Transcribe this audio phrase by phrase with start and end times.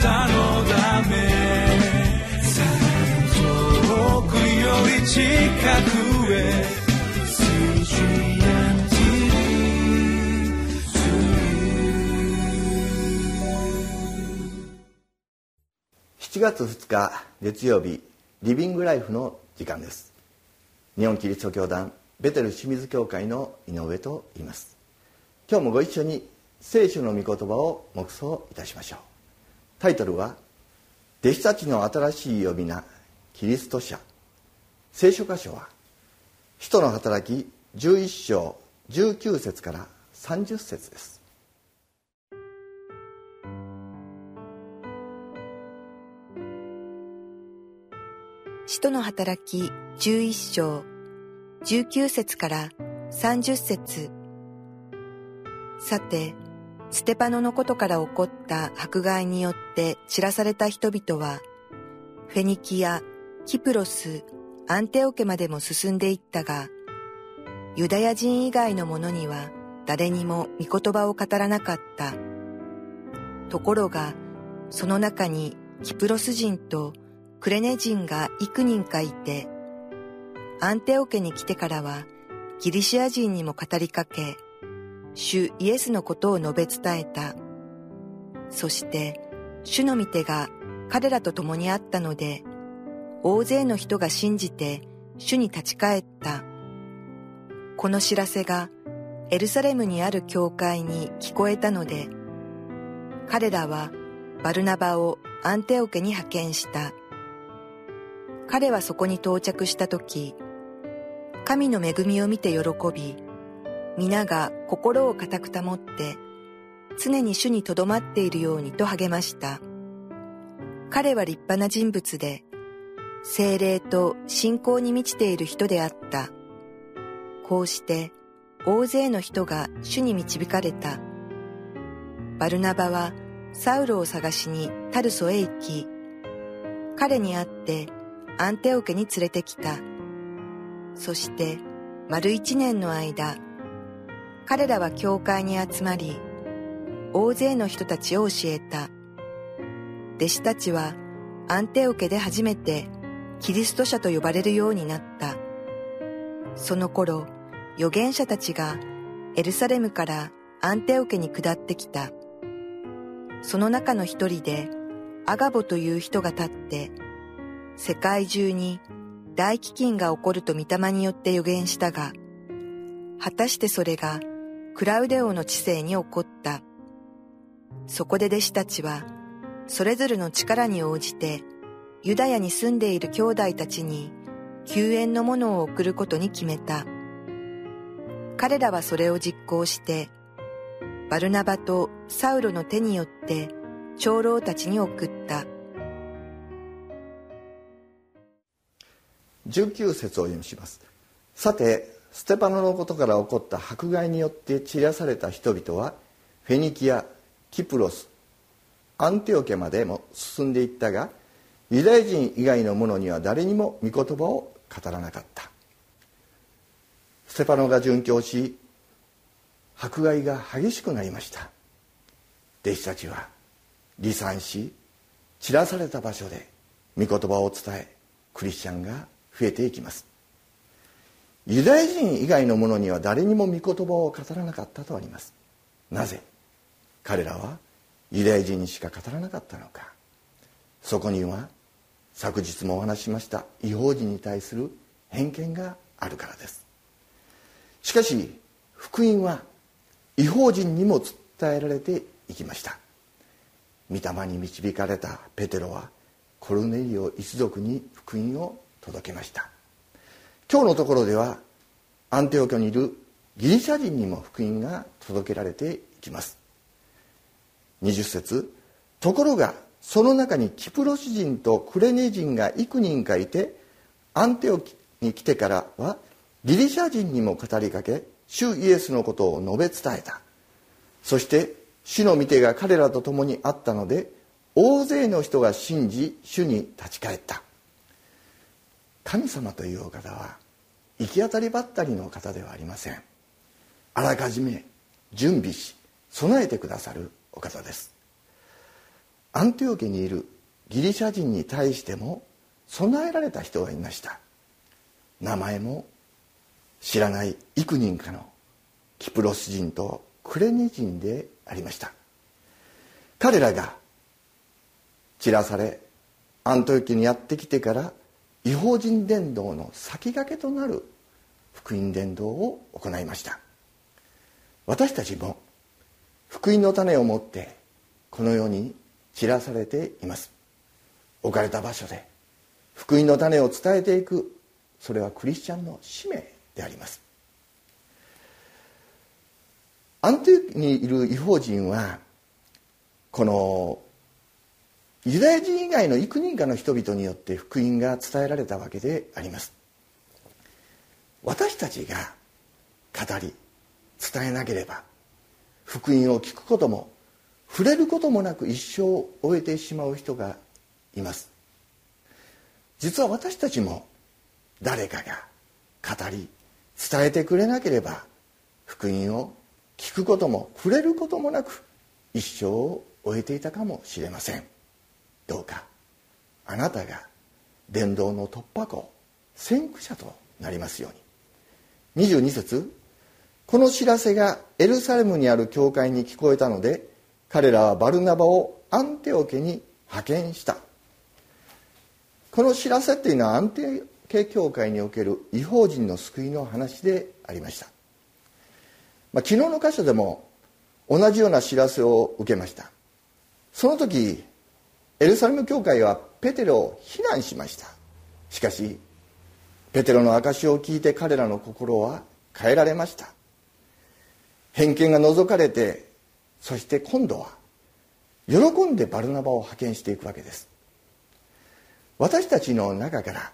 [0.00, 1.16] たのため
[3.36, 4.70] 遠くよ
[5.00, 5.20] り近
[6.26, 6.36] くへ
[16.18, 17.12] 7月2日
[17.42, 18.00] 月曜日
[18.42, 20.12] リビングライフの時間です。
[20.98, 24.78] 日本キリスト教団ベテル清水教会の井上と言います。
[25.50, 26.26] 今日もご一緒に
[26.60, 29.11] 聖書の御言葉を黙想いたしましょう。
[29.82, 30.36] タイトルは
[31.24, 32.84] 「弟子たちの新しい呼び名
[33.32, 33.98] キリスト者」
[34.92, 35.68] 聖書箇所は
[36.60, 38.56] 「使徒の働き11章
[38.90, 41.20] 19節から30節です。
[48.68, 50.84] 使徒の働き11章
[51.64, 52.68] 19節から
[53.10, 54.10] 30節。
[55.80, 56.36] さて、
[56.92, 61.40] ステパノのことから起こった迫害によって散らされた人々は、
[62.28, 63.00] フェニキア、
[63.46, 64.24] キプロス、
[64.68, 66.68] アンテオケまでも進んでいったが、
[67.76, 69.50] ユダヤ人以外の者には
[69.86, 72.12] 誰にも御言葉を語らなかった。
[73.48, 74.12] ところが、
[74.68, 76.92] その中にキプロス人と
[77.40, 79.48] クレネ人が幾人かいて、
[80.60, 82.04] アンテオ家に来てからは
[82.60, 84.36] ギリシア人にも語りかけ、
[85.14, 87.34] 主イエスのことを述べ伝えた。
[88.50, 89.20] そして、
[89.64, 90.48] 主の御手が
[90.88, 92.42] 彼らと共にあったので、
[93.22, 94.82] 大勢の人が信じて
[95.18, 96.42] 主に立ち返った。
[97.76, 98.70] この知らせが
[99.30, 102.08] エルサレムにある教会に聞こえたので、
[103.28, 103.90] 彼らは
[104.42, 106.92] バルナバをアンテオ家に派遣した。
[108.48, 110.34] 彼はそこに到着した時、
[111.44, 112.58] 神の恵みを見て喜
[112.94, 113.16] び、
[113.98, 116.16] 皆が心を固く保って、
[116.98, 119.60] 常に主にとどまっているようにと励ました。
[120.90, 122.44] 彼は立派な人物で、
[123.22, 126.28] 精霊と信仰に満ちている人であった。
[127.44, 128.12] こうして
[128.66, 130.98] 大勢の人が主に導かれた。
[132.38, 133.12] バルナバは
[133.52, 135.86] サウルを探しにタルソへ行き、
[136.96, 137.88] 彼に会って
[138.38, 139.78] アンテオ家に連れてきた。
[140.94, 141.58] そして
[142.08, 143.36] 丸一年の間、
[144.52, 146.20] 彼らは教会に集まり、
[147.14, 148.90] 大勢の人たちを教えた。
[150.16, 150.92] 弟子たちは
[151.48, 152.90] アンテオ家で初めて
[153.40, 155.36] キリスト者と呼ばれるようになった。
[156.54, 157.26] その頃、
[157.76, 158.76] 預言者たちが
[159.36, 162.10] エルサレムからアンテオ家に下ってきた。
[163.40, 164.68] その中の一人で
[165.24, 166.90] アガボという人が立って
[167.76, 168.80] 世界中に
[169.34, 172.12] 大飢饉が起こると御霊によって予言したが、
[173.18, 174.20] 果たしてそれが
[174.74, 176.62] クラウデオの知性に起こった。
[177.86, 179.04] そこで弟子たちは、
[179.66, 181.42] それぞれの力に応じて、
[182.02, 184.10] ユダヤに住んでいる兄弟たちに
[184.64, 186.84] 救援のものを送ることに決めた。
[188.36, 190.08] 彼らはそれを実行して、
[191.10, 193.50] バルナバとサウロの手によって
[193.98, 195.44] 長老たちに送った。
[199.48, 200.80] 19節を読みします
[201.34, 205.94] さてステパノのことから起こった迫害によって散らされた人々は
[206.44, 207.04] フェニキア
[207.50, 208.08] キプロス
[208.98, 211.10] アンティオケまでも進んでいったが
[211.70, 215.50] ユダヤ人以外の者には誰にも御言葉を語らなかった。
[217.26, 218.58] ステパノが殉教し
[219.78, 221.48] 迫害が激しくなりました。
[222.62, 223.26] 弟子たちは
[224.00, 224.72] 離散し
[225.40, 226.46] 散らされた場所で
[226.96, 227.96] 御言葉を伝え
[228.34, 229.06] クリスチャンが
[229.38, 230.11] 増えていきます。
[231.46, 235.34] ユダヤ人以外の者には誰にも御言葉を語らなかったとあります。
[235.90, 236.22] なぜ？
[237.02, 237.58] 彼らは
[238.12, 239.92] ユダヤ人にしか語らなかったのか。
[240.82, 241.48] そこには
[242.14, 244.70] 昨日もお話ししました違法人に対する
[245.08, 246.64] 偏見があるからです。
[247.82, 248.38] しかし
[248.74, 249.42] 福音は
[250.16, 251.00] 違法人にも
[251.40, 252.78] 伝えられていきました。
[253.90, 255.90] 御霊に導かれたペテロは
[256.38, 259.48] コルネリオ一族に福音を届けました。
[260.52, 261.38] 今日のところでは
[262.10, 262.94] アンテオキョにいる
[263.38, 266.36] ギリシャ人にも福音が届けられていきます。
[267.82, 268.52] 20節
[269.00, 273.54] ところがその中にキプロス人とクレネ人が幾人かいて
[274.12, 275.96] アンテオキに来てからは
[276.44, 280.20] ギリシャ人にも語りかけ主イエスのことを述べ伝えた。
[281.02, 284.10] そして主の御手が彼らと共にあったので
[284.54, 287.42] 大勢の人が信じ主に立ち返った。
[289.02, 290.41] 神様というお方は
[290.98, 293.02] 行き当たりばったりの方ではありません。
[293.94, 294.64] あらかじめ
[295.12, 295.76] 準備し
[296.10, 297.94] 備えてくださるお方です。
[299.32, 300.26] アンティオ家にいる
[300.68, 302.22] ギリシャ人に対しても
[302.66, 304.18] 備えられた人がいました。
[305.20, 305.86] 名前も
[306.80, 308.26] 知らない幾人かの
[308.98, 311.92] キプロス人とクレニ人でありました。
[313.18, 313.74] 彼らが
[315.18, 315.80] 散らされ
[316.44, 317.92] アントヨキにやってきてから
[318.44, 320.84] 違法人伝道の先駆けとなる
[321.52, 323.38] 福音伝道を行いました。
[324.66, 325.36] 私たちも
[326.28, 327.56] 福音の種を持って
[328.10, 328.74] この世に
[329.14, 330.32] 散らされています。
[331.22, 332.04] 置かれた場所で
[332.74, 334.34] 福音の種を伝えていく
[334.80, 337.00] それはクリスチャンの使命であります。
[340.00, 342.00] アンティークにいる違法人は
[343.12, 343.78] この
[345.04, 349.52] ユダヤ人以外の幾人かの人々によって福音が伝えられたわけであります。
[351.24, 351.96] 私たちが
[352.92, 353.34] 語り
[354.12, 354.84] 伝えなければ
[355.64, 356.90] 福音を聞くことも
[357.48, 360.36] 触れることもなく一生を終えてしまう人が
[360.94, 361.32] います。
[362.78, 363.86] 実は私たちも
[364.60, 365.24] 誰かが
[365.82, 366.28] 語り
[366.90, 368.04] 伝えてくれなければ
[368.66, 369.34] 福音を
[369.76, 371.64] 聞くことも触れることもなく
[372.14, 374.51] 一生を終えていたかもしれません。
[375.26, 375.64] どうか。
[376.46, 377.02] あなたが
[377.70, 378.90] 伝道の突破口
[379.34, 380.90] 先駆者となりますよ
[381.96, 382.06] うに。
[382.06, 382.72] 22節
[383.46, 386.88] この知らせがエルサレムにある教会に聞こえたので
[387.28, 390.56] 彼らはバルナバをアンテオ家に派遣した。
[392.30, 397.66] この知らせっていうのはアンテオ家教会における違法人の救いの話でありました、
[399.12, 400.28] まあ、昨日の箇所でも
[400.88, 402.70] 同じような知らせを受けました。
[403.52, 404.24] その時
[405.02, 407.66] エルサレム教会はペテロを非難しました。
[408.30, 408.78] しかし
[409.72, 413.12] ペテロの証を聞いて彼らの心は変えられました。
[414.52, 415.88] 偏見が除かれて
[416.40, 417.30] そして今度は
[418.28, 420.48] 喜んでバルナバを派遣していくわけです。
[421.98, 423.32] 私たちの中から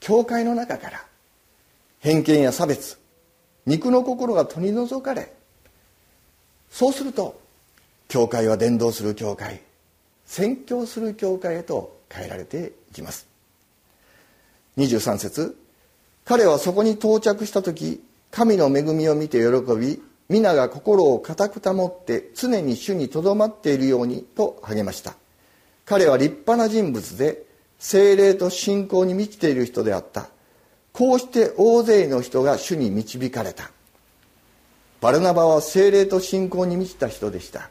[0.00, 1.04] 教会の中から
[1.98, 2.98] 偏見や差別
[3.66, 5.34] 肉の心が取り除かれ
[6.70, 7.38] そうすると
[8.08, 9.67] 教会は伝道する教会
[10.28, 13.26] 宣教する教会へと変えられていきます。
[14.76, 15.56] 23節。
[16.26, 25.14] 彼はそこに到着した時神の恵みを見て喜び皆が心を固く保って常に主にとどまっているようにと励ました。
[25.86, 27.44] 彼は立派な人物で
[27.78, 30.28] 精霊と信仰に満ちている人であった。
[30.92, 33.70] こうして大勢の人が主に導かれた。
[35.00, 37.70] バルナバは精霊と信仰に満ちた人でした。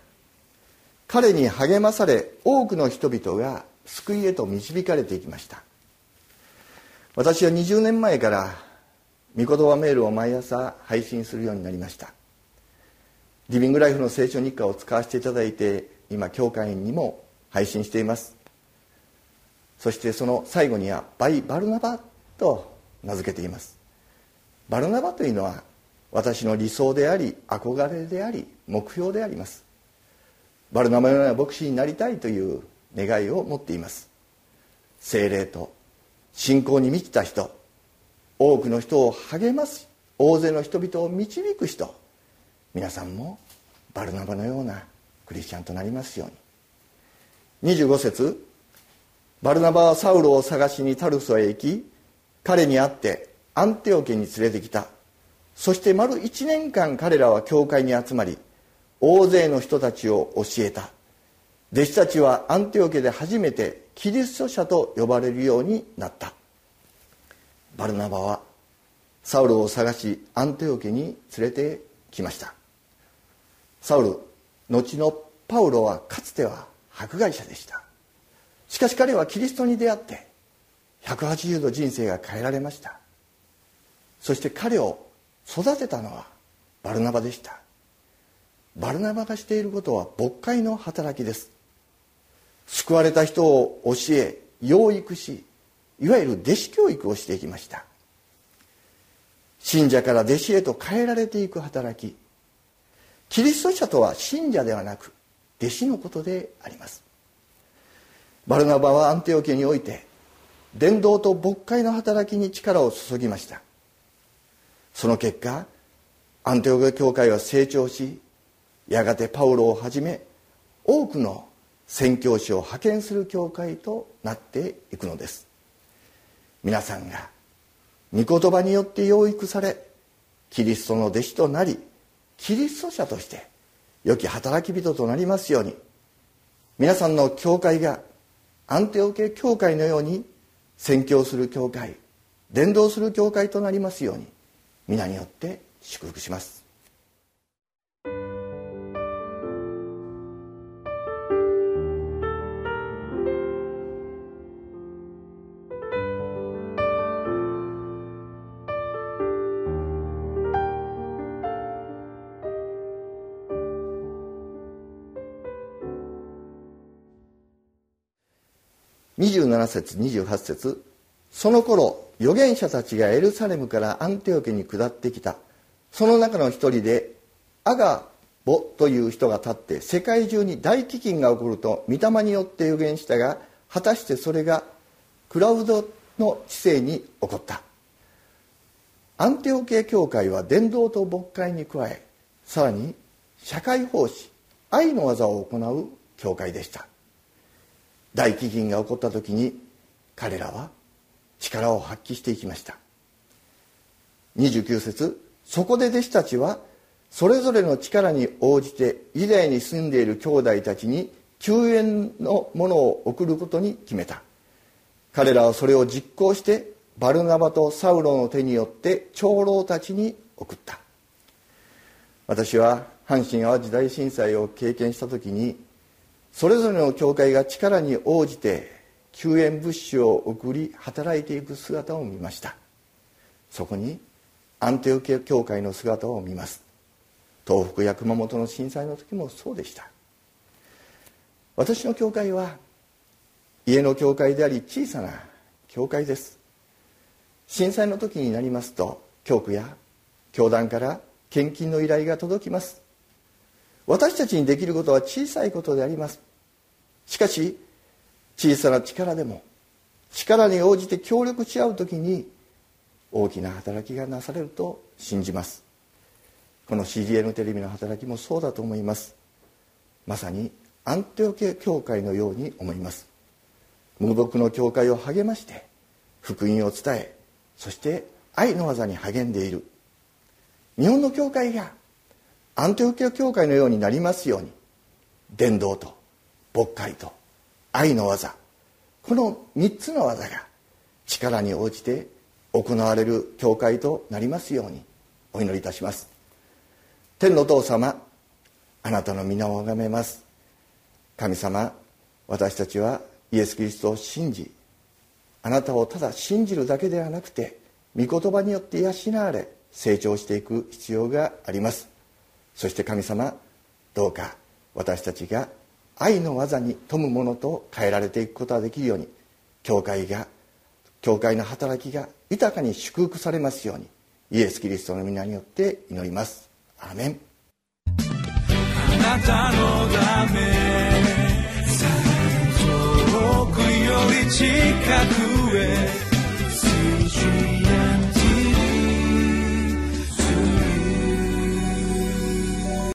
[1.07, 5.63] 彼に励まされ多くの人々が救いへと導かれていきました。
[7.15, 8.56] 私は20年前から
[9.36, 12.13] 御言葉メールを毎朝配信するようになりました。
[13.50, 18.36] リビングライフの聖書日課を使わせていただいて今教会員にも配信しています。
[19.80, 22.00] そしてその最後にはバイ・バルナバ
[22.38, 23.77] と名付けています。
[24.68, 25.63] バルナバというのは
[26.12, 29.67] 私の理想であり憧れであり目標であります。
[30.72, 32.62] バルナバのような牧師になりたいという
[32.96, 34.10] 願いを持っています。
[35.00, 35.74] 精霊と
[36.34, 37.52] 信仰に満ちた人
[38.40, 39.88] 多くの人を励ます
[40.18, 41.96] 大勢の人々を導く人
[42.74, 43.40] 皆さんも
[43.94, 44.84] バルナバのような
[45.25, 46.30] クリスチャンとなりますよ
[47.64, 47.75] うに。
[47.75, 48.46] 25節
[49.42, 51.92] バルナバはサウロを探しにタルソへ行き
[52.44, 54.88] 彼に会ってアンテオ家に連れてきた。
[55.56, 58.38] そして丸1年間彼らは教会に集まり
[58.99, 60.89] 大勢の人たちを教えた。
[61.71, 66.33] 弟子たちはアンティオ家で初めてキリスト者と呼ばれるようになった。
[67.75, 68.42] バルナバは
[69.23, 72.54] サウルを探しアンティオ家に連れてきました。
[73.81, 74.19] サウル
[74.69, 75.13] 後の
[75.47, 77.83] パウロはかつては迫害者でした。
[78.68, 80.27] しかし彼はキリストに出会って
[81.04, 82.99] 180度人生が変えられました。
[84.19, 85.06] そして彼を
[85.47, 86.25] 育てたのは
[86.83, 87.59] バルナバでした。
[88.78, 91.52] バルナバがしていることは牧会の働きです。
[92.68, 95.44] 救われた人を教え養育し
[96.00, 97.86] いわゆる弟子教育をしていきました。
[99.60, 102.16] 信者から弟子へと変えられていく働き。
[103.30, 105.12] キリスト者とは信者ではなく
[105.60, 107.04] 弟子のことであります。
[108.46, 110.06] バルナバはアンテオ家において
[110.76, 113.62] 伝道と牧会の働きに力を注ぎました。
[114.94, 115.66] その結果
[116.44, 118.19] アンテオ家教会は成長し
[118.88, 120.22] やがてパウロをはじめ
[120.84, 121.48] 多くの
[121.88, 125.48] 宣教師を派遣する教会となっていくのです。
[126.64, 127.30] 皆さんが
[128.14, 129.78] 御言葉によって養育され
[130.50, 131.80] キリストの弟子となり
[132.38, 133.48] キリスト者として
[134.04, 135.76] 良き働き人となりますように
[136.78, 138.02] 皆さんの教会が
[138.68, 140.26] アンテオ系教会のように
[140.78, 141.96] 宣教する教会
[142.52, 144.28] 伝道する教会となりますように
[144.88, 146.67] 皆によって祝福します。
[169.19, 170.83] 27節28節。
[171.31, 175.38] その頃預言者たちがエルサレムからアンテオケに下ってきた。
[175.92, 177.14] その中の一人で
[177.64, 178.04] アガ
[178.45, 183.38] ボという人が立って世界中に大飢饉が起こると御霊によって預言したが
[183.69, 184.64] 果たしてそれが
[185.30, 187.62] クラウドの知性に起こった。
[189.18, 192.06] アンテオケ教会は伝道と牧会に加え
[192.45, 192.94] さらに
[193.40, 194.30] 社会奉仕
[194.69, 196.88] 愛の技を行う教会でした。
[198.14, 199.59] 大飢饉が起こった時に
[200.16, 200.69] 彼らは
[201.40, 202.78] 力を発揮していきました。
[204.37, 206.59] 29節そこで弟子たちは
[207.09, 214.21] それぞれの力に応じてユダヤに住んでいる兄弟たちに救援のものを送ることに決めた。
[215.14, 220.80] 彼らはそれを実行してバルナバとサウロの手によって長老たちに送った。
[222.26, 225.57] 私は阪神・淡路大震災を経験した時に
[226.38, 228.72] それぞれの教会が力に応じて
[229.12, 232.56] 救援物資を送り働いていく姿を見ました。
[233.50, 234.00] そこに
[234.60, 236.62] アンテオケ教会の姿を見ます。
[237.48, 239.90] 東北や熊本の震災の時もそうでした。
[241.56, 242.58] 私の教会は
[243.66, 245.24] 家の教会であり小さな
[245.68, 246.38] 教会です。
[247.48, 249.76] 震災の時になりますと教区や
[250.34, 251.02] 教団から
[251.32, 252.84] 献金の依頼が届きます。
[253.88, 256.27] 私たちにできることは小さいことであります。
[257.07, 257.57] しかし
[258.37, 259.42] 小さな力でも
[260.11, 262.28] 力に応じて協力し合う時に
[263.11, 265.64] 大きな働きがなされると信じます。
[266.68, 269.16] この CDN テレビの働きもそうだと思います。
[270.06, 270.52] まさに
[270.83, 273.07] アンテオケ教会のように思います。
[273.99, 275.66] 無牧の教会を励まして
[276.21, 277.16] 福音を伝え
[277.56, 279.66] そして愛の技に励んでいる。
[280.78, 281.71] 日本の教会が
[282.56, 284.52] アンテオケ教会のようになりますように
[285.35, 285.96] 伝道と
[286.57, 287.14] 牧会と
[287.71, 288.33] 愛の技。
[289.04, 290.47] この3つの技が
[291.06, 292.07] 力に応じて
[292.52, 294.81] 行われる教会となりますように
[295.33, 296.09] お祈りいたします。
[297.19, 298.02] 天の父様
[298.81, 300.26] あなたの皆をあがめます。
[301.16, 301.73] 神様
[302.28, 304.52] 私たちはイエス・キリストを信じ
[305.44, 307.59] あなたをただ信じるだけではなくて
[307.95, 311.87] 御言葉によって養われ成長していく必要があります。
[312.56, 313.35] そして神様
[313.94, 314.35] どうか
[314.73, 315.49] 私たちが
[315.99, 319.07] 愛の技に富むものと変えられていくことができるように
[319.63, 320.27] 教会が
[321.01, 323.87] 教会の働きが豊かに祝福されますように
[324.31, 326.49] イエス・キリストの皆によって祈ります。
[326.80, 327.19] アメン。
[327.85, 330.39] あなたのため
[332.61, 333.66] 遠くよ
[334.25, 334.45] り近
[335.51, 336.07] くへ